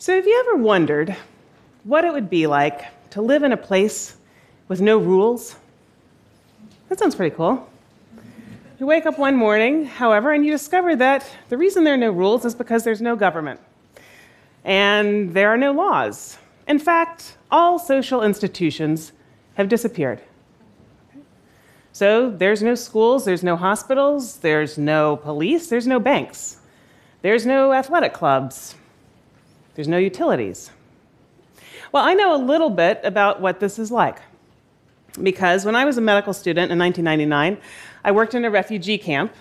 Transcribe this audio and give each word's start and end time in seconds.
So, 0.00 0.14
have 0.14 0.28
you 0.28 0.44
ever 0.46 0.62
wondered 0.62 1.16
what 1.82 2.04
it 2.04 2.12
would 2.12 2.30
be 2.30 2.46
like 2.46 2.82
to 3.10 3.20
live 3.20 3.42
in 3.42 3.50
a 3.50 3.56
place 3.56 4.16
with 4.68 4.80
no 4.80 4.96
rules? 4.96 5.56
That 6.88 7.00
sounds 7.00 7.16
pretty 7.16 7.34
cool. 7.34 7.68
You 8.78 8.86
wake 8.86 9.06
up 9.06 9.18
one 9.18 9.34
morning, 9.34 9.86
however, 9.86 10.30
and 10.30 10.46
you 10.46 10.52
discover 10.52 10.94
that 10.94 11.28
the 11.48 11.56
reason 11.56 11.82
there 11.82 11.94
are 11.94 11.96
no 11.96 12.12
rules 12.12 12.44
is 12.44 12.54
because 12.54 12.84
there's 12.84 13.00
no 13.00 13.16
government 13.16 13.58
and 14.64 15.34
there 15.34 15.48
are 15.48 15.56
no 15.56 15.72
laws. 15.72 16.38
In 16.68 16.78
fact, 16.78 17.36
all 17.50 17.80
social 17.80 18.22
institutions 18.22 19.10
have 19.54 19.68
disappeared. 19.68 20.20
So 21.90 22.30
there's 22.30 22.62
no 22.62 22.76
schools, 22.76 23.24
there's 23.24 23.42
no 23.42 23.56
hospitals, 23.56 24.36
there's 24.36 24.78
no 24.78 25.16
police, 25.16 25.68
there's 25.68 25.88
no 25.88 25.98
banks, 25.98 26.58
there's 27.22 27.44
no 27.44 27.72
athletic 27.72 28.12
clubs, 28.12 28.76
there's 29.78 29.86
no 29.86 29.96
utilities. 29.96 30.72
Well, 31.92 32.02
I 32.02 32.12
know 32.12 32.34
a 32.34 32.42
little 32.44 32.68
bit 32.68 33.00
about 33.04 33.40
what 33.40 33.60
this 33.60 33.78
is 33.78 33.92
like. 33.92 34.18
Because 35.22 35.64
when 35.64 35.76
I 35.76 35.84
was 35.84 35.96
a 35.96 36.00
medical 36.00 36.32
student 36.32 36.72
in 36.72 36.80
1999, 36.80 37.62
I 38.02 38.10
worked 38.10 38.34
in 38.34 38.44
a 38.44 38.50
refugee 38.50 38.98
camp 38.98 39.32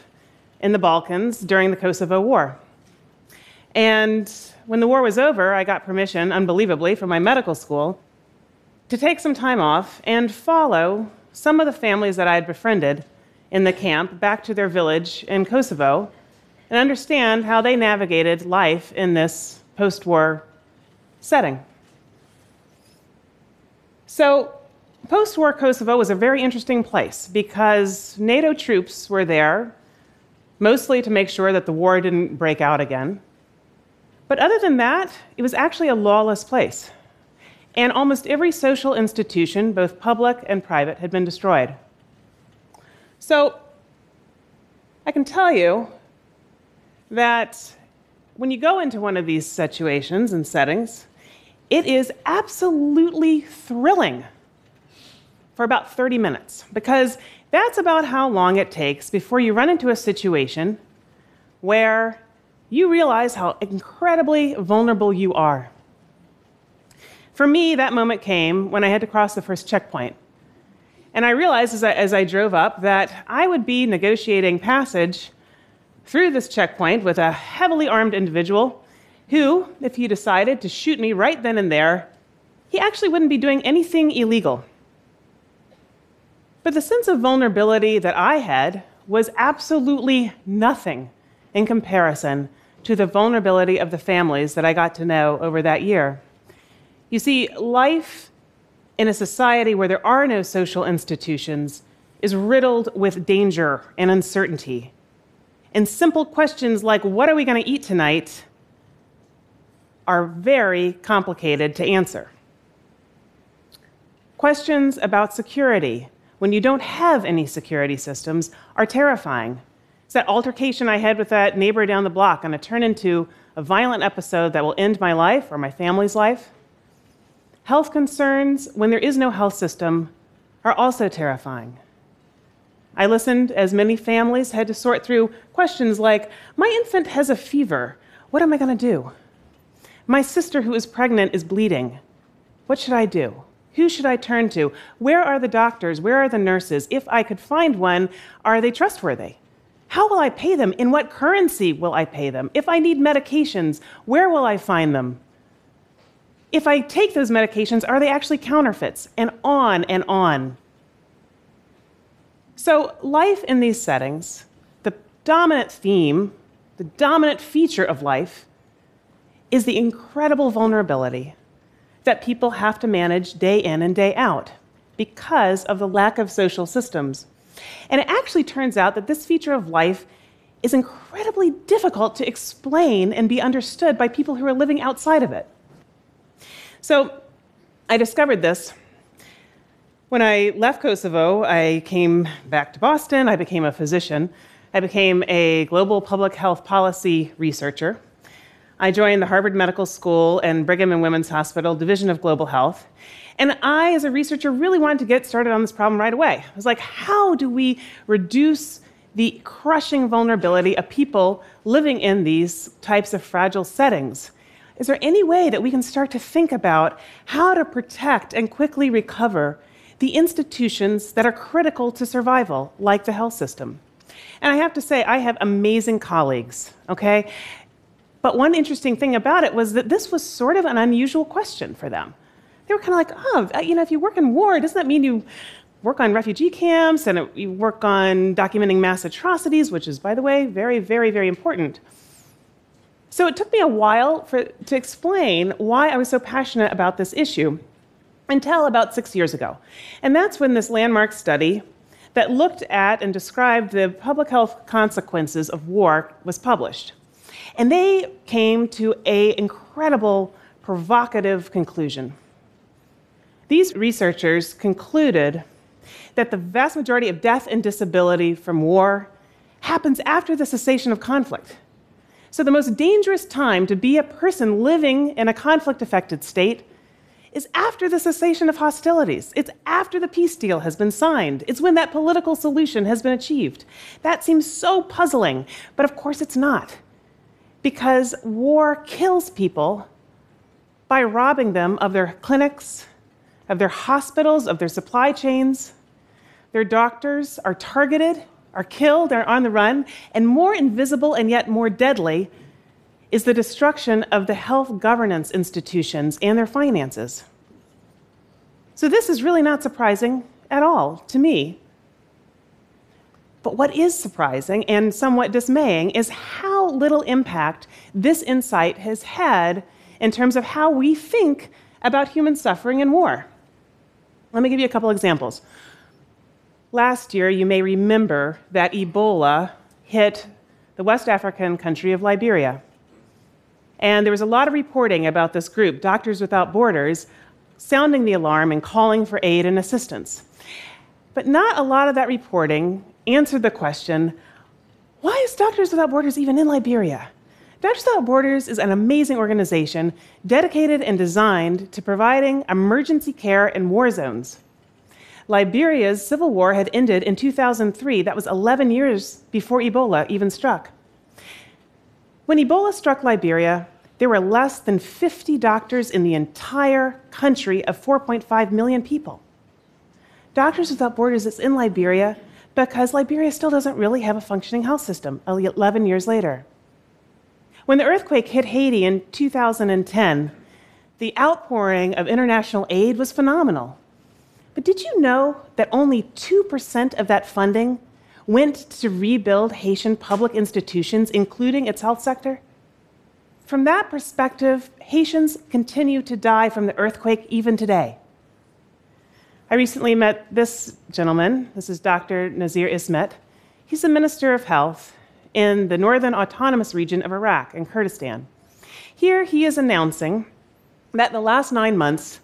in 0.60 0.74
the 0.74 0.78
Balkans 0.78 1.40
during 1.40 1.72
the 1.72 1.76
Kosovo 1.76 2.22
War. 2.22 2.56
And 3.74 4.32
when 4.68 4.80
the 4.80 4.88
war 4.88 5.02
was 5.02 5.18
over, 5.18 5.56
I 5.56 5.64
got 5.64 5.84
permission, 5.86 6.32
unbelievably, 6.32 6.94
from 6.94 7.10
my 7.10 7.18
medical 7.18 7.56
school 7.56 8.00
to 8.90 8.98
take 8.98 9.20
some 9.20 9.34
time 9.34 9.60
off 9.60 10.04
and 10.04 10.32
follow 10.32 11.10
some 11.34 11.60
of 11.60 11.66
the 11.66 11.74
families 11.74 12.16
that 12.18 12.28
I 12.28 12.36
had 12.36 12.46
befriended 12.46 13.04
in 13.50 13.64
the 13.64 13.74
camp 13.74 14.20
back 14.20 14.44
to 14.44 14.54
their 14.54 14.70
village 14.70 15.24
in 15.24 15.46
Kosovo 15.46 16.12
and 16.70 16.78
understand 16.78 17.46
how 17.46 17.60
they 17.60 17.76
navigated 17.76 18.46
life 18.46 18.94
in 18.94 19.16
this 19.16 19.57
post 19.78 20.06
war 20.06 20.44
setting. 21.22 21.64
So, 24.08 24.52
post 25.08 25.38
war 25.38 25.54
Kosovo 25.54 25.98
was 25.98 26.10
a 26.10 26.16
very 26.16 26.42
interesting 26.42 26.84
place 26.84 27.30
because 27.32 28.18
NATO 28.18 28.54
troops 28.54 29.10
were 29.10 29.24
there, 29.24 29.74
mostly 30.60 31.02
to 31.04 31.10
make 31.10 31.30
sure 31.30 31.54
that 31.54 31.66
the 31.66 31.72
war 31.72 32.02
didn't 32.02 32.36
break 32.36 32.60
out 32.60 32.82
again. 32.82 33.22
But 34.28 34.40
other 34.40 34.60
than 34.60 34.78
that, 34.78 35.12
it 35.38 35.42
was 35.42 35.54
actually 35.54 35.90
a 35.90 35.96
lawless 35.96 36.44
place. 36.44 36.92
And 37.76 37.92
almost 37.92 38.26
every 38.28 38.52
social 38.52 38.96
institution, 38.96 39.72
both 39.72 40.00
public 40.00 40.38
and 40.48 40.64
private, 40.64 40.98
had 40.98 41.12
been 41.12 41.24
destroyed. 41.24 41.76
So, 43.20 43.60
I 45.06 45.12
can 45.12 45.24
tell 45.24 45.52
you 45.52 45.88
that 47.12 47.77
when 48.38 48.52
you 48.52 48.58
go 48.58 48.80
into 48.80 49.02
one 49.02 49.18
of 49.18 49.26
these 49.26 49.46
situations 49.46 50.32
and 50.32 50.46
settings, 50.46 51.08
it 51.70 51.86
is 51.86 52.12
absolutely 52.26 53.42
thrilling 53.42 54.24
for 55.56 55.64
about 55.64 55.92
30 55.92 56.20
minutes 56.20 56.64
because 56.72 57.18
that's 57.50 57.80
about 57.80 58.06
how 58.06 58.30
long 58.30 58.58
it 58.58 58.70
takes 58.70 59.10
before 59.10 59.40
you 59.40 59.54
run 59.54 59.70
into 59.70 59.90
a 59.90 59.96
situation 59.96 60.78
where 61.62 62.22
you 62.70 62.90
realize 62.90 63.34
how 63.34 63.58
incredibly 63.60 64.54
vulnerable 64.54 65.12
you 65.12 65.34
are. 65.34 65.72
For 67.34 67.48
me, 67.48 67.76
that 67.76 67.92
moment 67.92 68.22
came 68.22 68.70
when 68.70 68.84
I 68.84 68.90
had 68.90 69.02
to 69.02 69.08
cross 69.08 69.34
the 69.34 69.42
first 69.42 69.68
checkpoint. 69.68 70.16
And 71.14 71.26
I 71.26 71.32
realized 71.32 71.74
as 71.74 71.84
I, 71.84 71.92
as 71.94 72.14
I 72.14 72.24
drove 72.24 72.54
up 72.54 72.82
that 72.84 73.26
I 73.28 73.48
would 73.48 73.66
be 73.66 73.88
negotiating 73.88 74.60
passage 74.60 75.32
through 76.08 76.32
this 76.32 76.48
checkpoint 76.48 77.04
with 77.04 77.18
a 77.18 77.32
heavily 77.32 77.88
armed 77.88 78.14
individual 78.14 78.84
who, 79.30 79.68
if 79.82 79.98
he 79.98 80.08
decided 80.08 80.62
to 80.62 80.70
shoot 80.70 81.00
me 81.00 81.14
right 81.14 81.44
then 81.44 81.58
and 81.58 81.72
there, 81.72 82.08
he 82.70 82.80
actually 82.80 83.10
wouldn't 83.10 83.30
be 83.30 83.38
doing 83.38 83.62
anything 83.64 84.12
illegal. 84.12 84.64
But 86.64 86.74
the 86.74 86.82
sense 86.82 87.08
of 87.08 87.20
vulnerability 87.20 88.00
that 88.00 88.16
I 88.16 88.38
had 88.38 88.84
was 89.06 89.30
absolutely 89.38 90.34
nothing 90.46 91.10
in 91.54 91.66
comparison 91.66 92.50
to 92.84 92.96
the 92.96 93.06
vulnerability 93.06 93.78
of 93.78 93.92
the 93.92 93.98
families 93.98 94.54
that 94.54 94.66
I 94.66 94.74
got 94.74 94.96
to 94.96 95.06
know 95.06 95.38
over 95.40 95.62
that 95.62 95.82
year. 95.82 96.22
You 97.10 97.20
see, 97.20 97.50
life 97.58 98.32
in 98.98 99.08
a 99.08 99.14
society 99.14 99.76
where 99.76 99.88
there 99.88 100.06
are 100.06 100.26
no 100.26 100.42
social 100.42 100.86
institutions 100.86 101.84
is 102.22 102.36
riddled 102.36 102.90
with 102.96 103.26
danger 103.26 103.82
and 103.98 104.10
uncertainty. 104.10 104.92
And 105.78 105.88
simple 105.88 106.26
questions 106.26 106.84
like, 106.84 107.04
what 107.04 107.30
are 107.30 107.36
we 107.36 107.46
going 107.46 107.64
to 107.64 107.70
eat 107.70 107.84
tonight, 107.84 108.46
are 110.08 110.26
very 110.26 110.94
complicated 111.04 111.76
to 111.76 111.86
answer. 111.86 112.32
Questions 114.40 114.98
about 114.98 115.36
security, 115.36 116.10
when 116.40 116.52
you 116.52 116.60
don't 116.60 116.82
have 116.82 117.26
any 117.26 117.46
security 117.46 117.96
systems, 117.96 118.50
are 118.76 118.88
terrifying. 118.88 119.62
It's 120.06 120.16
that 120.16 120.28
altercation 120.28 120.90
I 120.90 120.98
had 120.98 121.20
with 121.20 121.30
that 121.30 121.60
neighbor 121.60 121.86
down 121.86 122.04
the 122.04 122.10
block 122.10 122.42
going 122.42 122.54
to 122.54 122.58
turn 122.58 122.82
into 122.82 123.30
a 123.56 123.62
violent 123.62 124.02
episode 124.02 124.54
that 124.54 124.64
will 124.64 124.74
end 124.80 125.00
my 125.00 125.14
life 125.14 125.52
or 125.52 125.60
my 125.60 125.70
family's 125.70 126.16
life? 126.16 126.50
Health 127.66 127.92
concerns, 127.92 128.68
when 128.74 128.90
there 128.90 128.98
is 128.98 129.16
no 129.16 129.30
health 129.30 129.54
system, 129.54 130.10
are 130.64 130.74
also 130.74 131.08
terrifying. 131.08 131.78
I 132.98 133.06
listened 133.06 133.52
as 133.52 133.74
many 133.74 133.96
families 133.96 134.52
had 134.52 134.68
to 134.68 134.74
sort 134.74 135.06
through 135.06 135.32
questions 135.54 136.00
like 136.00 136.32
My 136.58 136.68
infant 136.84 137.08
has 137.08 137.30
a 137.30 137.36
fever. 137.36 137.98
What 138.32 138.42
am 138.42 138.52
I 138.52 138.58
going 138.58 138.76
to 138.76 138.86
do? 138.86 139.12
My 140.08 140.22
sister, 140.22 140.64
who 140.64 140.74
is 140.74 140.88
pregnant, 140.88 141.36
is 141.36 141.44
bleeding. 141.44 142.00
What 142.66 142.80
should 142.80 142.94
I 142.94 143.06
do? 143.06 143.44
Who 143.76 143.88
should 143.88 144.08
I 144.08 144.16
turn 144.16 144.50
to? 144.50 144.74
Where 144.98 145.22
are 145.22 145.38
the 145.38 145.48
doctors? 145.48 146.02
Where 146.02 146.18
are 146.18 146.28
the 146.28 146.40
nurses? 146.40 146.88
If 146.90 147.08
I 147.08 147.22
could 147.22 147.40
find 147.40 147.76
one, 147.76 148.10
are 148.44 148.60
they 148.60 148.72
trustworthy? 148.72 149.36
How 149.90 150.10
will 150.10 150.20
I 150.20 150.32
pay 150.32 150.56
them? 150.56 150.74
In 150.80 150.90
what 150.90 151.12
currency 151.12 151.72
will 151.74 151.94
I 151.94 152.04
pay 152.04 152.32
them? 152.32 152.50
If 152.56 152.68
I 152.68 152.80
need 152.80 152.98
medications, 152.98 153.80
where 154.06 154.30
will 154.30 154.46
I 154.46 154.58
find 154.58 154.96
them? 154.96 155.20
If 156.52 156.66
I 156.66 156.80
take 156.80 157.14
those 157.14 157.30
medications, 157.30 157.88
are 157.88 158.00
they 158.00 158.10
actually 158.10 158.40
counterfeits? 158.40 159.10
And 159.16 159.32
on 159.44 159.84
and 159.84 160.04
on. 160.08 160.58
So, 162.58 162.96
life 163.04 163.44
in 163.44 163.60
these 163.60 163.80
settings, 163.80 164.46
the 164.82 164.96
dominant 165.24 165.72
theme, 165.72 166.34
the 166.78 166.86
dominant 166.86 167.40
feature 167.40 167.86
of 167.86 168.02
life, 168.02 168.46
is 169.52 169.66
the 169.66 169.78
incredible 169.78 170.50
vulnerability 170.50 171.36
that 172.04 172.24
people 172.24 172.50
have 172.52 172.80
to 172.80 172.88
manage 172.88 173.36
day 173.36 173.60
in 173.60 173.84
and 173.84 173.96
day 173.96 174.16
out 174.16 174.54
because 174.98 175.66
of 175.66 175.78
the 175.78 175.88
lack 175.88 176.18
of 176.18 176.32
social 176.32 176.66
systems. 176.66 177.28
And 177.92 178.02
it 178.02 178.10
actually 178.10 178.44
turns 178.44 178.76
out 178.76 178.96
that 178.96 179.06
this 179.06 179.24
feature 179.24 179.54
of 179.54 179.70
life 179.70 180.08
is 180.64 180.74
incredibly 180.74 181.52
difficult 181.52 182.16
to 182.16 182.28
explain 182.28 183.14
and 183.14 183.30
be 183.30 183.40
understood 183.40 184.00
by 184.00 184.08
people 184.08 184.34
who 184.34 184.46
are 184.48 184.54
living 184.54 184.82
outside 184.82 185.22
of 185.22 185.32
it. 185.32 185.48
So, 186.82 187.22
I 187.88 187.98
discovered 187.98 188.42
this 188.42 188.74
when 190.10 190.22
I 190.22 190.54
left 190.56 190.82
Kosovo, 190.82 191.44
I 191.44 191.82
came 191.86 192.30
back 192.50 192.72
to 192.74 192.80
Boston. 192.80 193.28
I 193.28 193.36
became 193.36 193.66
a 193.66 193.74
physician. 193.74 194.30
I 194.74 194.80
became 194.80 195.24
a 195.28 195.66
global 195.66 196.00
public 196.00 196.34
health 196.34 196.64
policy 196.64 197.34
researcher. 197.38 198.00
I 198.80 198.92
joined 198.92 199.22
the 199.22 199.26
Harvard 199.26 199.54
Medical 199.54 199.86
School 199.86 200.40
and 200.40 200.66
Brigham 200.66 200.94
and 200.94 201.02
Women's 201.02 201.28
Hospital 201.28 201.76
Division 201.76 202.10
of 202.10 202.22
Global 202.22 202.46
Health. 202.46 202.88
And 203.38 203.58
I, 203.62 203.94
as 203.96 204.06
a 204.06 204.12
researcher, 204.12 204.50
really 204.52 204.80
wanted 204.80 205.00
to 205.00 205.06
get 205.06 205.26
started 205.26 205.52
on 205.52 205.62
this 205.62 205.74
problem 205.74 206.00
right 206.00 206.14
away. 206.14 206.38
I 206.38 206.56
was 206.56 206.66
like, 206.66 206.80
how 206.80 207.36
do 207.36 207.50
we 207.50 207.80
reduce 208.06 208.80
the 209.16 209.42
crushing 209.44 210.08
vulnerability 210.08 210.78
of 210.78 210.88
people 210.88 211.44
living 211.66 212.00
in 212.00 212.24
these 212.24 212.70
types 212.80 213.14
of 213.14 213.22
fragile 213.22 213.66
settings? 213.66 214.32
Is 214.78 214.88
there 214.88 215.00
any 215.02 215.24
way 215.24 215.50
that 215.50 215.62
we 215.62 215.72
can 215.72 215.82
start 215.82 216.12
to 216.12 216.20
think 216.20 216.52
about 216.54 216.98
how 217.26 217.56
to 217.56 217.66
protect 217.66 218.34
and 218.34 218.50
quickly 218.50 218.90
recover 218.90 219.60
the 220.00 220.12
institutions 220.12 221.14
that 221.14 221.26
are 221.26 221.32
critical 221.32 221.92
to 221.92 222.06
survival, 222.06 222.74
like 222.80 223.06
the 223.06 223.12
health 223.12 223.34
system. 223.34 223.80
And 224.42 224.54
I 224.54 224.58
have 224.58 224.74
to 224.74 224.82
say, 224.82 225.04
I 225.04 225.18
have 225.18 225.38
amazing 225.42 226.00
colleagues, 226.00 226.74
okay? 226.90 227.32
But 228.22 228.38
one 228.38 228.54
interesting 228.54 228.96
thing 228.96 229.16
about 229.16 229.44
it 229.44 229.54
was 229.54 229.74
that 229.74 229.90
this 229.90 230.12
was 230.12 230.24
sort 230.24 230.58
of 230.58 230.66
an 230.66 230.78
unusual 230.78 231.26
question 231.26 231.74
for 231.74 231.90
them. 231.90 232.14
They 232.68 232.74
were 232.74 232.80
kind 232.80 232.94
of 232.94 232.96
like, 232.96 233.12
oh, 233.34 233.50
uh, 233.56 233.60
you 233.60 233.76
know, 233.76 233.82
if 233.82 233.92
you 233.92 234.00
work 234.00 234.18
in 234.18 234.34
war, 234.34 234.60
doesn't 234.60 234.76
that 234.76 234.86
mean 234.88 235.04
you 235.04 235.24
work 235.84 236.00
on 236.00 236.14
refugee 236.14 236.50
camps 236.50 237.08
and 237.08 237.30
you 237.34 237.52
work 237.52 237.84
on 237.84 238.36
documenting 238.36 238.78
mass 238.78 239.06
atrocities, 239.06 239.72
which 239.72 239.88
is, 239.88 240.00
by 240.00 240.14
the 240.14 240.22
way, 240.22 240.46
very, 240.46 240.80
very, 240.80 241.12
very 241.12 241.28
important. 241.28 241.80
So 243.10 243.26
it 243.26 243.36
took 243.36 243.52
me 243.52 243.62
a 243.62 243.68
while 243.68 244.26
for, 244.26 244.44
to 244.44 244.76
explain 244.76 245.54
why 245.58 245.90
I 245.90 245.98
was 245.98 246.10
so 246.10 246.20
passionate 246.20 246.72
about 246.72 246.98
this 246.98 247.14
issue 247.14 247.60
until 248.30 248.66
about 248.66 248.94
six 248.94 249.16
years 249.16 249.34
ago. 249.34 249.58
And 250.02 250.16
that's 250.16 250.40
when 250.40 250.54
this 250.54 250.70
landmark 250.70 251.12
study 251.12 251.64
that 252.14 252.32
looked 252.32 252.64
at 252.64 253.02
and 253.02 253.14
described 253.14 253.72
the 253.72 253.90
public 253.90 254.30
health 254.30 254.66
consequences 254.66 255.50
of 255.50 255.68
war 255.68 256.12
was 256.24 256.40
published. 256.40 256.94
And 257.56 257.72
they 257.72 258.12
came 258.26 258.68
to 258.70 258.94
an 259.06 259.34
incredible 259.38 260.34
provocative 260.62 261.52
conclusion. 261.52 262.14
These 263.48 263.76
researchers 263.76 264.54
concluded 264.54 265.44
that 266.16 266.32
the 266.32 266.38
vast 266.38 266.76
majority 266.76 267.08
of 267.08 267.22
death 267.22 267.48
and 267.50 267.64
disability 267.64 268.36
from 268.36 268.62
war 268.62 269.10
happens 269.62 270.02
after 270.06 270.36
the 270.36 270.46
cessation 270.46 270.92
of 270.92 271.00
conflict. 271.00 271.58
So, 272.32 272.44
the 272.44 272.52
most 272.52 272.76
dangerous 272.76 273.26
time 273.26 273.66
to 273.68 273.76
be 273.76 273.98
a 273.98 274.04
person 274.04 274.62
living 274.62 275.10
in 275.18 275.28
a 275.28 275.34
conflict 275.34 275.82
affected 275.82 276.24
state 276.24 276.64
is 277.32 277.48
after 277.54 277.90
the 277.90 278.00
cessation 278.00 278.50
of 278.50 278.58
hostilities. 278.58 279.32
It's 279.36 279.50
after 279.66 280.00
the 280.00 280.08
peace 280.08 280.36
deal 280.36 280.62
has 280.62 280.76
been 280.76 280.92
signed. 280.92 281.44
It's 281.48 281.62
when 281.62 281.76
that 281.76 281.92
political 281.92 282.36
solution 282.36 282.86
has 282.86 283.02
been 283.02 283.14
achieved. 283.14 283.66
That 284.02 284.24
seems 284.24 284.52
so 284.52 284.82
puzzling, 284.82 285.46
but 285.76 285.84
of 285.84 285.96
course 285.96 286.22
it's 286.22 286.38
not. 286.38 286.78
Because 287.62 288.16
war 288.24 288.78
kills 288.88 289.30
people 289.30 289.88
by 290.88 291.04
robbing 291.04 291.54
them 291.54 291.78
of 291.80 291.94
their 291.94 292.18
clinics, 292.22 292.86
of 293.50 293.60
their 293.60 293.68
hospitals, 293.68 294.48
of 294.48 294.60
their 294.60 294.68
supply 294.68 295.12
chains. 295.12 295.74
Their 296.54 296.64
doctors 296.64 297.40
are 297.40 297.56
targeted, 297.56 298.24
are 298.54 298.64
killed, 298.64 299.12
are 299.12 299.26
on 299.26 299.44
the 299.44 299.50
run, 299.50 299.86
and 300.14 300.28
more 300.28 300.56
invisible 300.56 301.14
and 301.14 301.30
yet 301.30 301.50
more 301.50 301.70
deadly 301.70 302.30
is 303.12 303.24
the 303.24 303.34
destruction 303.34 304.04
of 304.04 304.28
the 304.28 304.34
health 304.34 304.80
governance 304.80 305.32
institutions 305.32 306.18
and 306.22 306.38
their 306.38 306.48
finances. 306.48 307.24
So, 308.76 308.90
this 308.90 309.10
is 309.10 309.24
really 309.24 309.42
not 309.42 309.64
surprising 309.64 310.24
at 310.52 310.64
all 310.64 310.98
to 311.08 311.18
me. 311.18 311.60
But 313.44 313.56
what 313.56 313.76
is 313.76 313.98
surprising 313.98 314.66
and 314.66 314.94
somewhat 314.94 315.32
dismaying 315.32 315.92
is 315.92 316.10
how 316.10 316.70
little 316.70 317.02
impact 317.04 317.68
this 317.94 318.22
insight 318.24 318.78
has 318.80 319.04
had 319.04 319.64
in 320.00 320.12
terms 320.12 320.36
of 320.36 320.44
how 320.44 320.70
we 320.70 320.94
think 320.94 321.50
about 321.82 322.10
human 322.10 322.36
suffering 322.36 322.82
and 322.82 322.92
war. 322.92 323.26
Let 324.34 324.44
me 324.44 324.50
give 324.50 324.60
you 324.60 324.66
a 324.66 324.70
couple 324.70 324.90
examples. 324.90 325.42
Last 326.72 327.14
year, 327.14 327.30
you 327.30 327.46
may 327.46 327.62
remember 327.62 328.40
that 328.52 328.74
Ebola 328.74 329.52
hit 329.84 330.28
the 330.76 330.84
West 330.84 331.08
African 331.08 331.58
country 331.58 331.94
of 331.94 332.02
Liberia. 332.02 332.62
And 333.80 334.06
there 334.06 334.12
was 334.12 334.22
a 334.22 334.26
lot 334.26 334.48
of 334.48 334.54
reporting 334.54 335.06
about 335.06 335.34
this 335.34 335.50
group, 335.50 335.82
Doctors 335.82 336.20
Without 336.20 336.52
Borders, 336.52 337.08
sounding 337.58 338.06
the 338.06 338.14
alarm 338.14 338.52
and 338.52 338.62
calling 338.62 339.06
for 339.06 339.20
aid 339.24 339.46
and 339.46 339.60
assistance. 339.60 340.24
But 341.14 341.28
not 341.28 341.58
a 341.58 341.64
lot 341.64 341.88
of 341.88 341.96
that 341.96 342.08
reporting 342.08 342.84
answered 343.06 343.42
the 343.42 343.52
question 343.52 344.14
why 345.02 345.22
is 345.24 345.36
Doctors 345.36 345.72
Without 345.72 345.92
Borders 345.92 346.18
even 346.18 346.40
in 346.40 346.48
Liberia? 346.48 347.10
Doctors 347.62 347.86
Without 347.86 348.06
Borders 348.06 348.48
is 348.48 348.60
an 348.60 348.72
amazing 348.72 349.18
organization 349.18 349.94
dedicated 350.26 350.82
and 350.82 350.98
designed 350.98 351.72
to 351.72 351.82
providing 351.82 352.44
emergency 352.50 353.14
care 353.14 353.48
in 353.48 353.70
war 353.70 353.92
zones. 353.92 354.40
Liberia's 355.28 356.06
civil 356.06 356.32
war 356.32 356.54
had 356.54 356.70
ended 356.74 357.04
in 357.04 357.16
2003. 357.16 358.02
That 358.02 358.16
was 358.16 358.28
11 358.28 358.72
years 358.72 359.24
before 359.32 359.60
Ebola 359.60 360.10
even 360.10 360.30
struck. 360.30 360.72
When 362.28 362.38
Ebola 362.38 362.74
struck 362.74 363.06
Liberia, 363.06 363.70
there 364.00 364.10
were 364.10 364.20
less 364.20 364.60
than 364.60 364.80
50 364.80 365.38
doctors 365.38 365.90
in 365.90 366.04
the 366.04 366.14
entire 366.14 367.00
country 367.10 367.64
of 367.64 367.82
4.5 367.82 368.52
million 368.52 368.84
people. 368.84 369.22
Doctors 370.34 370.70
Without 370.70 370.98
Borders 370.98 371.26
is 371.26 371.40
in 371.40 371.56
Liberia 371.56 372.18
because 372.54 372.94
Liberia 372.94 373.32
still 373.32 373.50
doesn't 373.50 373.78
really 373.78 374.02
have 374.02 374.18
a 374.18 374.22
functioning 374.22 374.64
health 374.64 374.82
system 374.82 375.22
11 375.26 375.86
years 375.86 376.06
later. 376.06 376.46
When 377.66 377.78
the 377.78 377.86
earthquake 377.86 378.28
hit 378.28 378.44
Haiti 378.44 378.84
in 378.84 379.04
2010, 379.14 380.32
the 381.00 381.18
outpouring 381.18 381.96
of 381.96 382.10
international 382.10 382.66
aid 382.70 382.98
was 382.98 383.14
phenomenal. 383.14 383.78
But 384.54 384.66
did 384.66 384.82
you 384.82 385.00
know 385.00 385.44
that 385.56 385.70
only 385.72 386.04
2% 386.04 386.94
of 387.00 387.08
that 387.08 387.26
funding 387.26 387.80
went 388.28 388.70
to 388.70 388.90
rebuild 388.90 389.54
Haitian 389.54 389.96
public 389.96 390.36
institutions, 390.36 391.10
including 391.10 391.66
its 391.66 391.82
health 391.82 392.02
sector? 392.02 392.42
From 393.46 393.64
that 393.64 393.90
perspective, 393.90 394.70
Haitians 394.82 395.38
continue 395.50 396.02
to 396.02 396.18
die 396.18 396.50
from 396.50 396.66
the 396.66 396.78
earthquake 396.78 397.26
even 397.30 397.56
today. 397.56 397.98
I 399.50 399.56
recently 399.56 399.96
met 399.96 400.28
this 400.30 400.76
gentleman. 400.92 401.50
This 401.56 401.70
is 401.70 401.80
Dr. 401.80 402.30
Nazir 402.30 402.68
Ismet. 402.68 403.16
He's 403.66 403.82
the 403.82 403.90
Minister 403.90 404.34
of 404.34 404.44
Health 404.44 404.94
in 405.34 405.70
the 405.70 405.78
Northern 405.78 406.14
Autonomous 406.14 406.74
Region 406.74 407.02
of 407.02 407.14
Iraq 407.14 407.54
and 407.54 407.70
Kurdistan. 407.70 408.28
Here 408.94 409.24
he 409.24 409.46
is 409.46 409.58
announcing 409.58 410.26
that 410.94 411.12
in 411.12 411.14
the 411.14 411.22
last 411.22 411.54
nine 411.54 411.78
months, 411.78 412.20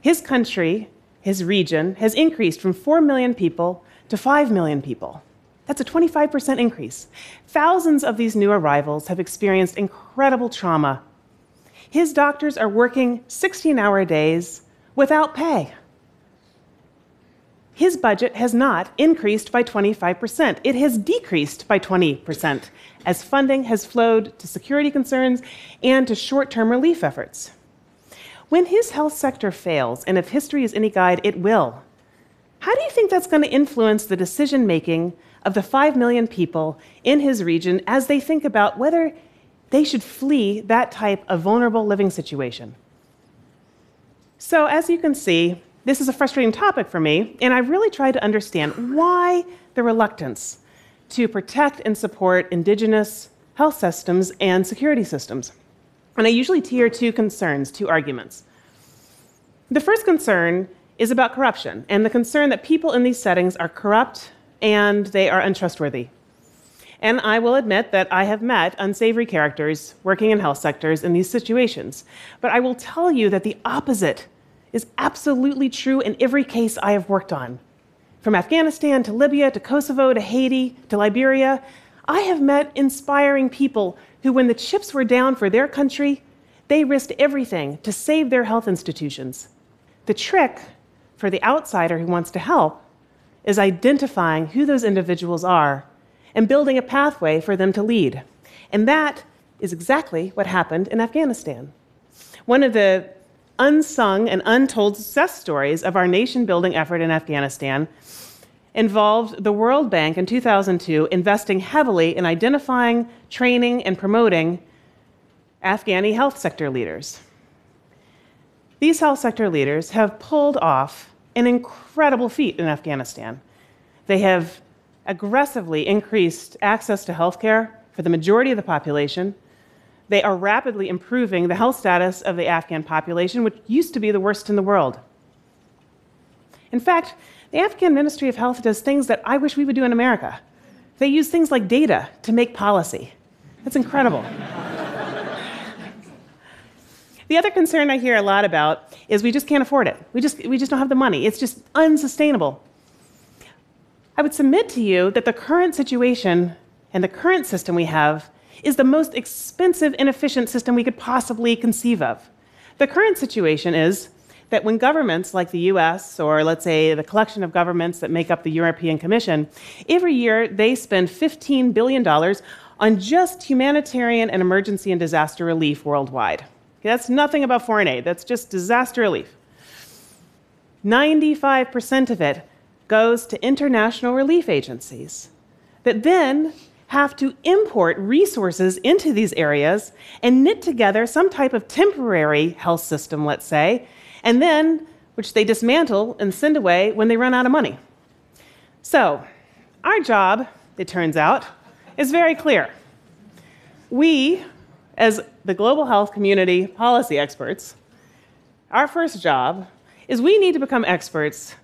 his 0.00 0.20
country, 0.20 0.88
his 1.20 1.44
region, 1.44 1.94
has 1.96 2.14
increased 2.14 2.60
from 2.60 2.72
4 2.72 3.00
million 3.00 3.34
people 3.34 3.84
to 4.08 4.16
5 4.16 4.50
million 4.50 4.82
people. 4.82 5.22
That's 5.68 5.82
a 5.82 5.84
25% 5.84 6.58
increase. 6.58 7.08
Thousands 7.46 8.02
of 8.02 8.16
these 8.16 8.34
new 8.34 8.50
arrivals 8.50 9.08
have 9.08 9.20
experienced 9.20 9.76
incredible 9.76 10.48
trauma. 10.48 11.02
His 11.90 12.14
doctors 12.14 12.56
are 12.56 12.68
working 12.68 13.22
16 13.28 13.78
hour 13.78 14.04
days 14.06 14.62
without 14.96 15.34
pay. 15.34 15.74
His 17.74 17.98
budget 17.98 18.34
has 18.34 18.54
not 18.54 18.90
increased 18.96 19.52
by 19.52 19.62
25%. 19.62 20.58
It 20.64 20.74
has 20.74 20.96
decreased 20.96 21.68
by 21.68 21.78
20% 21.78 22.70
as 23.04 23.22
funding 23.22 23.64
has 23.64 23.84
flowed 23.84 24.36
to 24.38 24.48
security 24.48 24.90
concerns 24.90 25.42
and 25.82 26.08
to 26.08 26.14
short 26.14 26.50
term 26.50 26.70
relief 26.70 27.04
efforts. 27.04 27.52
When 28.48 28.66
his 28.66 28.90
health 28.90 29.12
sector 29.12 29.52
fails, 29.52 30.02
and 30.04 30.16
if 30.16 30.30
history 30.30 30.64
is 30.64 30.72
any 30.72 30.88
guide, 30.88 31.20
it 31.22 31.38
will, 31.38 31.82
how 32.60 32.74
do 32.74 32.80
you 32.80 32.90
think 32.90 33.10
that's 33.10 33.26
going 33.26 33.42
to 33.42 33.50
influence 33.50 34.06
the 34.06 34.16
decision 34.16 34.66
making 34.66 35.12
of 35.44 35.54
the 35.54 35.62
5 35.62 35.96
million 35.96 36.26
people 36.26 36.78
in 37.04 37.20
his 37.20 37.42
region 37.42 37.80
as 37.86 38.06
they 38.06 38.20
think 38.20 38.44
about 38.44 38.78
whether 38.78 39.14
they 39.70 39.84
should 39.84 40.02
flee 40.02 40.60
that 40.60 40.90
type 40.90 41.24
of 41.28 41.40
vulnerable 41.40 41.86
living 41.86 42.10
situation. 42.10 42.74
So, 44.38 44.66
as 44.66 44.88
you 44.88 44.98
can 44.98 45.14
see, 45.14 45.60
this 45.84 46.00
is 46.00 46.08
a 46.08 46.12
frustrating 46.12 46.52
topic 46.52 46.88
for 46.88 47.00
me, 47.00 47.36
and 47.40 47.52
I 47.52 47.58
really 47.58 47.90
tried 47.90 48.12
to 48.12 48.22
understand 48.22 48.94
why 48.94 49.44
the 49.74 49.82
reluctance 49.82 50.58
to 51.10 51.28
protect 51.28 51.80
and 51.84 51.96
support 51.96 52.50
indigenous 52.52 53.30
health 53.54 53.78
systems 53.78 54.32
and 54.40 54.66
security 54.66 55.04
systems. 55.04 55.52
And 56.16 56.26
I 56.26 56.30
usually 56.30 56.60
tier 56.60 56.88
two 56.88 57.12
concerns, 57.12 57.70
two 57.70 57.88
arguments. 57.88 58.44
The 59.70 59.80
first 59.80 60.04
concern 60.04 60.68
is 60.98 61.10
about 61.10 61.34
corruption, 61.34 61.84
and 61.88 62.04
the 62.04 62.10
concern 62.10 62.50
that 62.50 62.62
people 62.62 62.92
in 62.92 63.02
these 63.02 63.20
settings 63.20 63.56
are 63.56 63.68
corrupt 63.68 64.32
and 64.60 65.06
they 65.06 65.28
are 65.30 65.40
untrustworthy. 65.40 66.08
And 67.00 67.20
I 67.20 67.38
will 67.38 67.54
admit 67.54 67.92
that 67.92 68.12
I 68.12 68.24
have 68.24 68.42
met 68.42 68.74
unsavory 68.78 69.26
characters 69.26 69.94
working 70.02 70.30
in 70.30 70.40
health 70.40 70.58
sectors 70.58 71.04
in 71.04 71.12
these 71.12 71.30
situations. 71.30 72.04
But 72.40 72.50
I 72.50 72.60
will 72.60 72.74
tell 72.74 73.12
you 73.12 73.30
that 73.30 73.44
the 73.44 73.56
opposite 73.64 74.26
is 74.72 74.86
absolutely 74.98 75.68
true 75.68 76.00
in 76.00 76.16
every 76.20 76.44
case 76.44 76.76
I 76.78 76.92
have 76.92 77.08
worked 77.08 77.32
on. 77.32 77.60
From 78.20 78.34
Afghanistan 78.34 79.02
to 79.04 79.12
Libya 79.12 79.50
to 79.52 79.60
Kosovo 79.60 80.12
to 80.12 80.20
Haiti 80.20 80.76
to 80.88 80.98
Liberia, 80.98 81.62
I 82.06 82.20
have 82.20 82.42
met 82.42 82.72
inspiring 82.74 83.48
people 83.48 83.96
who, 84.22 84.32
when 84.32 84.48
the 84.48 84.54
chips 84.54 84.92
were 84.92 85.04
down 85.04 85.36
for 85.36 85.48
their 85.48 85.68
country, 85.68 86.22
they 86.66 86.84
risked 86.84 87.12
everything 87.18 87.78
to 87.78 87.92
save 87.92 88.28
their 88.28 88.44
health 88.44 88.66
institutions. 88.66 89.48
The 90.06 90.14
trick 90.14 90.60
for 91.16 91.30
the 91.30 91.42
outsider 91.44 91.98
who 91.98 92.06
wants 92.06 92.30
to 92.32 92.38
help 92.38 92.82
is 93.48 93.58
identifying 93.58 94.48
who 94.48 94.66
those 94.66 94.84
individuals 94.84 95.42
are 95.42 95.86
and 96.34 96.46
building 96.46 96.76
a 96.76 96.82
pathway 96.82 97.40
for 97.40 97.56
them 97.56 97.72
to 97.72 97.82
lead. 97.82 98.22
And 98.70 98.86
that 98.86 99.24
is 99.58 99.72
exactly 99.72 100.32
what 100.34 100.46
happened 100.46 100.86
in 100.88 101.00
Afghanistan. 101.00 101.72
One 102.44 102.62
of 102.62 102.74
the 102.74 103.08
unsung 103.58 104.28
and 104.28 104.42
untold 104.44 104.98
success 104.98 105.40
stories 105.40 105.82
of 105.82 105.96
our 105.96 106.06
nation 106.06 106.44
building 106.44 106.76
effort 106.76 107.00
in 107.00 107.10
Afghanistan 107.10 107.88
involved 108.74 109.42
the 109.42 109.50
World 109.50 109.88
Bank 109.88 110.18
in 110.18 110.26
2002 110.26 111.08
investing 111.10 111.60
heavily 111.60 112.14
in 112.14 112.26
identifying, 112.26 113.08
training, 113.30 113.82
and 113.82 113.96
promoting 113.96 114.62
Afghani 115.64 116.14
health 116.14 116.36
sector 116.36 116.68
leaders. 116.68 117.20
These 118.78 119.00
health 119.00 119.20
sector 119.20 119.48
leaders 119.48 119.90
have 119.92 120.18
pulled 120.18 120.58
off 120.58 121.07
an 121.38 121.46
incredible 121.46 122.28
feat 122.28 122.58
in 122.58 122.66
Afghanistan. 122.66 123.40
They 124.06 124.18
have 124.18 124.60
aggressively 125.06 125.86
increased 125.86 126.56
access 126.60 127.04
to 127.04 127.12
healthcare 127.12 127.70
for 127.92 128.02
the 128.02 128.10
majority 128.10 128.50
of 128.50 128.56
the 128.56 128.62
population. 128.62 129.34
They 130.08 130.22
are 130.22 130.36
rapidly 130.36 130.88
improving 130.88 131.48
the 131.48 131.54
health 131.54 131.78
status 131.78 132.22
of 132.22 132.36
the 132.36 132.46
Afghan 132.46 132.82
population, 132.82 133.44
which 133.44 133.56
used 133.66 133.94
to 133.94 134.00
be 134.00 134.10
the 134.10 134.20
worst 134.20 134.50
in 134.50 134.56
the 134.56 134.62
world. 134.62 134.98
In 136.72 136.80
fact, 136.80 137.14
the 137.50 137.58
Afghan 137.58 137.94
Ministry 137.94 138.28
of 138.28 138.36
Health 138.36 138.62
does 138.62 138.80
things 138.80 139.06
that 139.06 139.22
I 139.24 139.38
wish 139.38 139.56
we 139.56 139.64
would 139.64 139.76
do 139.76 139.84
in 139.84 139.92
America. 139.92 140.40
They 140.98 141.06
use 141.06 141.28
things 141.28 141.50
like 141.50 141.68
data 141.68 142.08
to 142.22 142.32
make 142.32 142.52
policy. 142.52 143.12
That's 143.64 143.76
incredible. 143.76 144.24
The 147.28 147.36
other 147.36 147.50
concern 147.50 147.90
I 147.90 147.98
hear 147.98 148.16
a 148.16 148.22
lot 148.22 148.44
about 148.46 148.84
is 149.08 149.22
we 149.22 149.32
just 149.32 149.46
can't 149.46 149.62
afford 149.62 149.86
it. 149.86 149.96
We 150.14 150.20
just, 150.20 150.44
we 150.46 150.56
just 150.56 150.70
don't 150.70 150.78
have 150.78 150.88
the 150.88 150.94
money. 150.94 151.26
It's 151.26 151.38
just 151.38 151.60
unsustainable. 151.74 152.62
I 154.16 154.22
would 154.22 154.34
submit 154.34 154.68
to 154.70 154.82
you 154.82 155.10
that 155.12 155.26
the 155.26 155.32
current 155.32 155.74
situation 155.74 156.56
and 156.92 157.04
the 157.04 157.08
current 157.08 157.46
system 157.46 157.74
we 157.74 157.84
have 157.84 158.30
is 158.64 158.76
the 158.76 158.84
most 158.84 159.14
expensive, 159.14 159.94
inefficient 159.98 160.48
system 160.48 160.74
we 160.74 160.82
could 160.82 160.96
possibly 160.96 161.54
conceive 161.54 162.02
of. 162.02 162.28
The 162.78 162.86
current 162.86 163.18
situation 163.18 163.74
is 163.74 164.08
that 164.50 164.64
when 164.64 164.78
governments 164.78 165.34
like 165.34 165.50
the 165.50 165.70
US, 165.72 166.18
or 166.18 166.42
let's 166.42 166.64
say 166.64 166.94
the 166.94 167.04
collection 167.04 167.44
of 167.44 167.52
governments 167.52 168.00
that 168.00 168.10
make 168.10 168.30
up 168.30 168.42
the 168.42 168.50
European 168.50 168.98
Commission, 168.98 169.48
every 169.88 170.14
year 170.14 170.48
they 170.48 170.74
spend 170.74 171.08
$15 171.08 171.74
billion 171.74 172.06
on 172.80 172.98
just 172.98 173.42
humanitarian 173.42 174.30
and 174.30 174.40
emergency 174.40 174.90
and 174.90 174.98
disaster 174.98 175.44
relief 175.44 175.84
worldwide. 175.84 176.44
That's 176.82 177.08
nothing 177.08 177.44
about 177.44 177.66
foreign 177.66 177.88
aid, 177.88 178.04
that's 178.04 178.24
just 178.24 178.50
disaster 178.50 179.02
relief. 179.02 179.34
95% 180.84 182.10
of 182.10 182.20
it 182.20 182.48
goes 182.86 183.26
to 183.26 183.44
international 183.44 184.14
relief 184.14 184.48
agencies 184.48 185.28
that 185.82 186.02
then 186.02 186.52
have 186.88 187.14
to 187.16 187.34
import 187.44 187.98
resources 187.98 188.78
into 188.78 189.12
these 189.12 189.32
areas 189.34 189.92
and 190.22 190.42
knit 190.42 190.62
together 190.62 191.06
some 191.06 191.28
type 191.28 191.52
of 191.52 191.68
temporary 191.68 192.50
health 192.50 192.80
system, 192.80 193.26
let's 193.26 193.44
say, 193.44 193.86
and 194.22 194.40
then 194.40 194.86
which 195.14 195.34
they 195.34 195.44
dismantle 195.44 196.16
and 196.18 196.32
send 196.32 196.56
away 196.56 196.92
when 196.92 197.08
they 197.08 197.16
run 197.16 197.34
out 197.34 197.44
of 197.44 197.52
money. 197.52 197.78
So, 198.82 199.22
our 199.84 200.00
job, 200.00 200.46
it 200.78 200.88
turns 200.88 201.16
out, 201.16 201.44
is 201.98 202.10
very 202.10 202.34
clear. 202.34 202.70
We, 203.90 204.42
as 204.96 205.20
the 205.48 205.54
global 205.54 205.86
health 205.86 206.12
community 206.12 206.66
policy 206.66 207.18
experts, 207.18 207.74
our 208.70 208.86
first 208.86 209.22
job 209.22 209.66
is 210.06 210.20
we 210.20 210.36
need 210.36 210.52
to 210.52 210.58
become 210.60 210.84
experts 210.84 211.54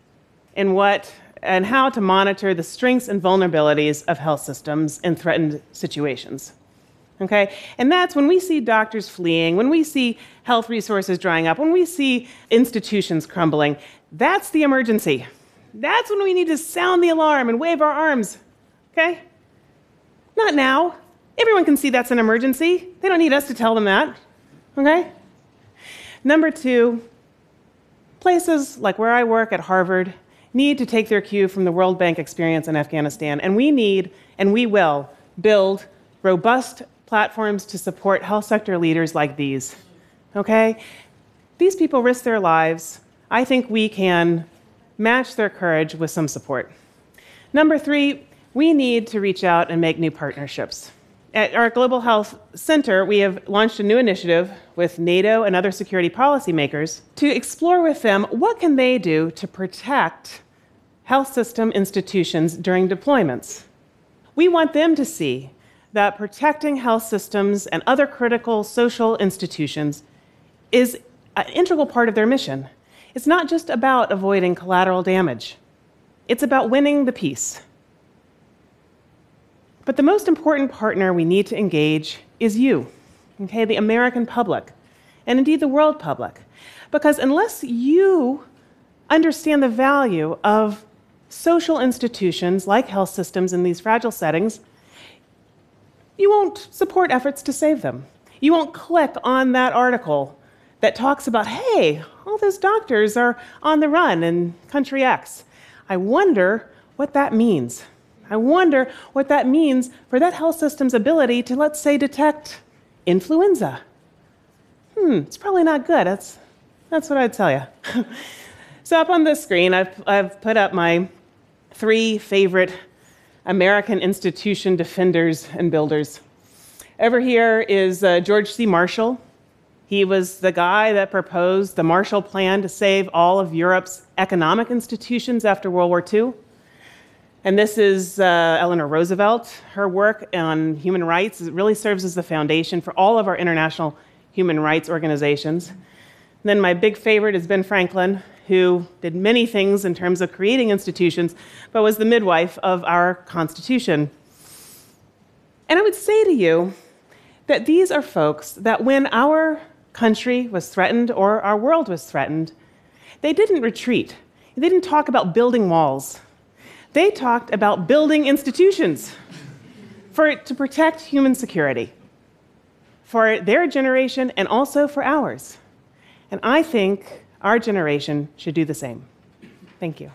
in 0.56 0.72
what 0.72 1.12
and 1.42 1.66
how 1.66 1.90
to 1.90 2.00
monitor 2.00 2.54
the 2.54 2.62
strengths 2.62 3.08
and 3.08 3.20
vulnerabilities 3.20 4.02
of 4.08 4.16
health 4.16 4.40
systems 4.40 5.00
in 5.00 5.14
threatened 5.14 5.60
situations. 5.72 6.54
Okay? 7.20 7.54
And 7.76 7.92
that's 7.92 8.16
when 8.16 8.26
we 8.26 8.40
see 8.40 8.58
doctors 8.58 9.10
fleeing, 9.10 9.54
when 9.54 9.68
we 9.68 9.84
see 9.84 10.18
health 10.44 10.70
resources 10.70 11.18
drying 11.18 11.46
up, 11.46 11.58
when 11.58 11.70
we 11.70 11.84
see 11.84 12.26
institutions 12.50 13.26
crumbling, 13.26 13.76
that's 14.12 14.48
the 14.48 14.62
emergency. 14.62 15.26
That's 15.74 16.08
when 16.08 16.22
we 16.22 16.32
need 16.32 16.46
to 16.46 16.56
sound 16.56 17.02
the 17.02 17.10
alarm 17.10 17.50
and 17.50 17.60
wave 17.60 17.82
our 17.82 17.92
arms. 17.92 18.38
Okay? 18.92 19.20
Not 20.38 20.54
now. 20.54 20.94
Everyone 21.36 21.64
can 21.64 21.76
see 21.76 21.90
that's 21.90 22.10
an 22.10 22.18
emergency. 22.18 22.88
They 23.00 23.08
don't 23.08 23.18
need 23.18 23.32
us 23.32 23.46
to 23.48 23.54
tell 23.54 23.74
them 23.74 23.84
that. 23.84 24.16
Okay? 24.78 25.10
Number 26.22 26.50
two, 26.50 27.02
places 28.20 28.78
like 28.78 28.98
where 28.98 29.12
I 29.12 29.24
work 29.24 29.52
at 29.52 29.60
Harvard 29.60 30.14
need 30.54 30.78
to 30.78 30.86
take 30.86 31.08
their 31.08 31.20
cue 31.20 31.48
from 31.48 31.64
the 31.64 31.72
World 31.72 31.98
Bank 31.98 32.18
experience 32.18 32.68
in 32.68 32.76
Afghanistan, 32.76 33.40
and 33.40 33.56
we 33.56 33.70
need, 33.70 34.10
and 34.38 34.52
we 34.52 34.66
will, 34.66 35.10
build 35.40 35.84
robust 36.22 36.82
platforms 37.06 37.64
to 37.66 37.76
support 37.76 38.22
health 38.22 38.44
sector 38.44 38.78
leaders 38.78 39.14
like 39.14 39.36
these. 39.36 39.76
Okay? 40.36 40.80
These 41.58 41.76
people 41.76 42.02
risk 42.02 42.24
their 42.24 42.40
lives. 42.40 43.00
I 43.30 43.44
think 43.44 43.68
we 43.68 43.88
can 43.88 44.48
match 44.96 45.36
their 45.36 45.50
courage 45.50 45.94
with 45.94 46.10
some 46.10 46.28
support. 46.28 46.70
Number 47.52 47.78
three, 47.78 48.26
we 48.54 48.72
need 48.72 49.06
to 49.08 49.20
reach 49.20 49.44
out 49.44 49.70
and 49.70 49.80
make 49.80 49.98
new 49.98 50.10
partnerships. 50.10 50.92
At 51.34 51.52
our 51.56 51.68
Global 51.68 52.02
Health 52.02 52.38
Center, 52.54 53.04
we 53.04 53.18
have 53.18 53.48
launched 53.48 53.80
a 53.80 53.82
new 53.82 53.98
initiative 53.98 54.52
with 54.76 55.00
NATO 55.00 55.42
and 55.42 55.56
other 55.56 55.72
security 55.72 56.08
policymakers 56.08 57.00
to 57.16 57.26
explore 57.26 57.82
with 57.82 58.02
them 58.02 58.22
what 58.30 58.60
can 58.60 58.76
they 58.76 58.98
do 58.98 59.32
to 59.32 59.48
protect 59.48 60.42
health 61.02 61.32
system 61.32 61.72
institutions 61.72 62.56
during 62.56 62.88
deployments. 62.88 63.64
We 64.36 64.46
want 64.46 64.74
them 64.74 64.94
to 64.94 65.04
see 65.04 65.50
that 65.92 66.16
protecting 66.16 66.76
health 66.76 67.02
systems 67.02 67.66
and 67.66 67.82
other 67.84 68.06
critical 68.06 68.62
social 68.62 69.16
institutions 69.16 70.04
is 70.70 71.00
an 71.36 71.48
integral 71.48 71.86
part 71.86 72.08
of 72.08 72.14
their 72.14 72.26
mission. 72.26 72.68
It's 73.12 73.26
not 73.26 73.48
just 73.48 73.70
about 73.70 74.12
avoiding 74.12 74.54
collateral 74.54 75.02
damage, 75.02 75.56
it's 76.28 76.44
about 76.44 76.70
winning 76.70 77.06
the 77.06 77.12
peace. 77.12 77.60
But 79.84 79.96
the 79.96 80.02
most 80.02 80.28
important 80.28 80.72
partner 80.72 81.12
we 81.12 81.24
need 81.24 81.46
to 81.48 81.58
engage 81.58 82.20
is 82.40 82.58
you, 82.58 82.86
okay, 83.40 83.64
the 83.64 83.76
American 83.76 84.26
public, 84.26 84.72
and 85.26 85.38
indeed 85.38 85.60
the 85.60 85.68
world 85.68 85.98
public. 85.98 86.40
Because 86.90 87.18
unless 87.18 87.62
you 87.64 88.44
understand 89.10 89.62
the 89.62 89.68
value 89.68 90.38
of 90.42 90.84
social 91.28 91.80
institutions 91.80 92.66
like 92.66 92.88
health 92.88 93.10
systems 93.10 93.52
in 93.52 93.62
these 93.62 93.80
fragile 93.80 94.10
settings, 94.10 94.60
you 96.16 96.30
won't 96.30 96.68
support 96.70 97.10
efforts 97.10 97.42
to 97.42 97.52
save 97.52 97.82
them. 97.82 98.06
You 98.40 98.52
won't 98.52 98.72
click 98.72 99.14
on 99.22 99.52
that 99.52 99.72
article 99.72 100.38
that 100.80 100.94
talks 100.94 101.26
about, 101.26 101.46
hey, 101.46 102.02
all 102.26 102.38
those 102.38 102.58
doctors 102.58 103.16
are 103.16 103.38
on 103.62 103.80
the 103.80 103.88
run 103.88 104.22
in 104.22 104.54
country 104.68 105.02
X. 105.02 105.44
I 105.88 105.96
wonder 105.96 106.70
what 106.96 107.12
that 107.14 107.32
means. 107.32 107.84
I 108.30 108.36
wonder 108.36 108.90
what 109.12 109.28
that 109.28 109.46
means 109.46 109.90
for 110.08 110.18
that 110.18 110.34
health 110.34 110.56
system's 110.56 110.94
ability 110.94 111.42
to, 111.44 111.56
let's 111.56 111.80
say, 111.80 111.98
detect 111.98 112.60
influenza. 113.06 113.80
Hmm, 114.96 115.18
it's 115.18 115.36
probably 115.36 115.64
not 115.64 115.86
good. 115.86 116.06
That's, 116.06 116.38
that's 116.90 117.10
what 117.10 117.18
I'd 117.18 117.32
tell 117.32 117.50
you. 117.50 117.62
so, 118.84 119.00
up 119.00 119.10
on 119.10 119.24
the 119.24 119.34
screen, 119.34 119.74
I've, 119.74 120.02
I've 120.06 120.40
put 120.40 120.56
up 120.56 120.72
my 120.72 121.08
three 121.72 122.18
favorite 122.18 122.72
American 123.44 123.98
institution 123.98 124.76
defenders 124.76 125.48
and 125.52 125.70
builders. 125.70 126.20
Over 126.98 127.20
here 127.20 127.60
is 127.60 128.04
uh, 128.04 128.20
George 128.20 128.50
C. 128.50 128.64
Marshall. 128.66 129.20
He 129.86 130.04
was 130.04 130.40
the 130.40 130.52
guy 130.52 130.92
that 130.92 131.10
proposed 131.10 131.76
the 131.76 131.82
Marshall 131.82 132.22
Plan 132.22 132.62
to 132.62 132.68
save 132.68 133.08
all 133.12 133.38
of 133.38 133.54
Europe's 133.54 134.06
economic 134.16 134.70
institutions 134.70 135.44
after 135.44 135.70
World 135.70 135.90
War 135.90 136.02
II. 136.12 136.32
And 137.46 137.58
this 137.58 137.76
is 137.76 138.18
uh, 138.18 138.56
Eleanor 138.58 138.88
Roosevelt. 138.88 139.48
Her 139.74 139.86
work 139.86 140.34
on 140.34 140.76
human 140.76 141.04
rights 141.04 141.42
really 141.42 141.74
serves 141.74 142.02
as 142.02 142.14
the 142.14 142.22
foundation 142.22 142.80
for 142.80 142.94
all 142.94 143.18
of 143.18 143.28
our 143.28 143.36
international 143.36 143.98
human 144.32 144.58
rights 144.58 144.88
organizations. 144.88 145.68
And 145.68 145.78
then 146.44 146.58
my 146.58 146.72
big 146.72 146.96
favorite 146.96 147.34
is 147.34 147.46
Ben 147.46 147.62
Franklin, 147.62 148.22
who 148.46 148.86
did 149.02 149.14
many 149.14 149.44
things 149.44 149.84
in 149.84 149.94
terms 149.94 150.22
of 150.22 150.32
creating 150.32 150.70
institutions, 150.70 151.34
but 151.70 151.82
was 151.82 151.98
the 151.98 152.06
midwife 152.06 152.56
of 152.62 152.82
our 152.84 153.16
Constitution. 153.26 154.10
And 155.68 155.78
I 155.78 155.82
would 155.82 155.94
say 155.94 156.24
to 156.24 156.32
you 156.32 156.72
that 157.46 157.66
these 157.66 157.90
are 157.90 158.00
folks 158.00 158.52
that 158.52 158.84
when 158.84 159.06
our 159.08 159.60
country 159.92 160.48
was 160.48 160.70
threatened 160.70 161.10
or 161.10 161.42
our 161.42 161.58
world 161.58 161.90
was 161.90 162.10
threatened, 162.10 162.52
they 163.20 163.34
didn't 163.34 163.60
retreat. 163.60 164.16
They 164.56 164.66
didn't 164.66 164.84
talk 164.84 165.10
about 165.10 165.34
building 165.34 165.68
walls. 165.68 166.20
They 166.94 167.10
talked 167.10 167.52
about 167.52 167.88
building 167.88 168.26
institutions 168.26 169.14
for, 170.12 170.36
to 170.36 170.54
protect 170.54 171.00
human 171.00 171.34
security 171.34 171.92
for 173.02 173.40
their 173.40 173.66
generation 173.66 174.32
and 174.36 174.46
also 174.46 174.86
for 174.86 175.04
ours. 175.04 175.58
And 176.30 176.40
I 176.42 176.62
think 176.62 177.24
our 177.42 177.58
generation 177.58 178.28
should 178.36 178.54
do 178.54 178.64
the 178.64 178.74
same. 178.74 179.06
Thank 179.80 180.00
you. 180.00 180.10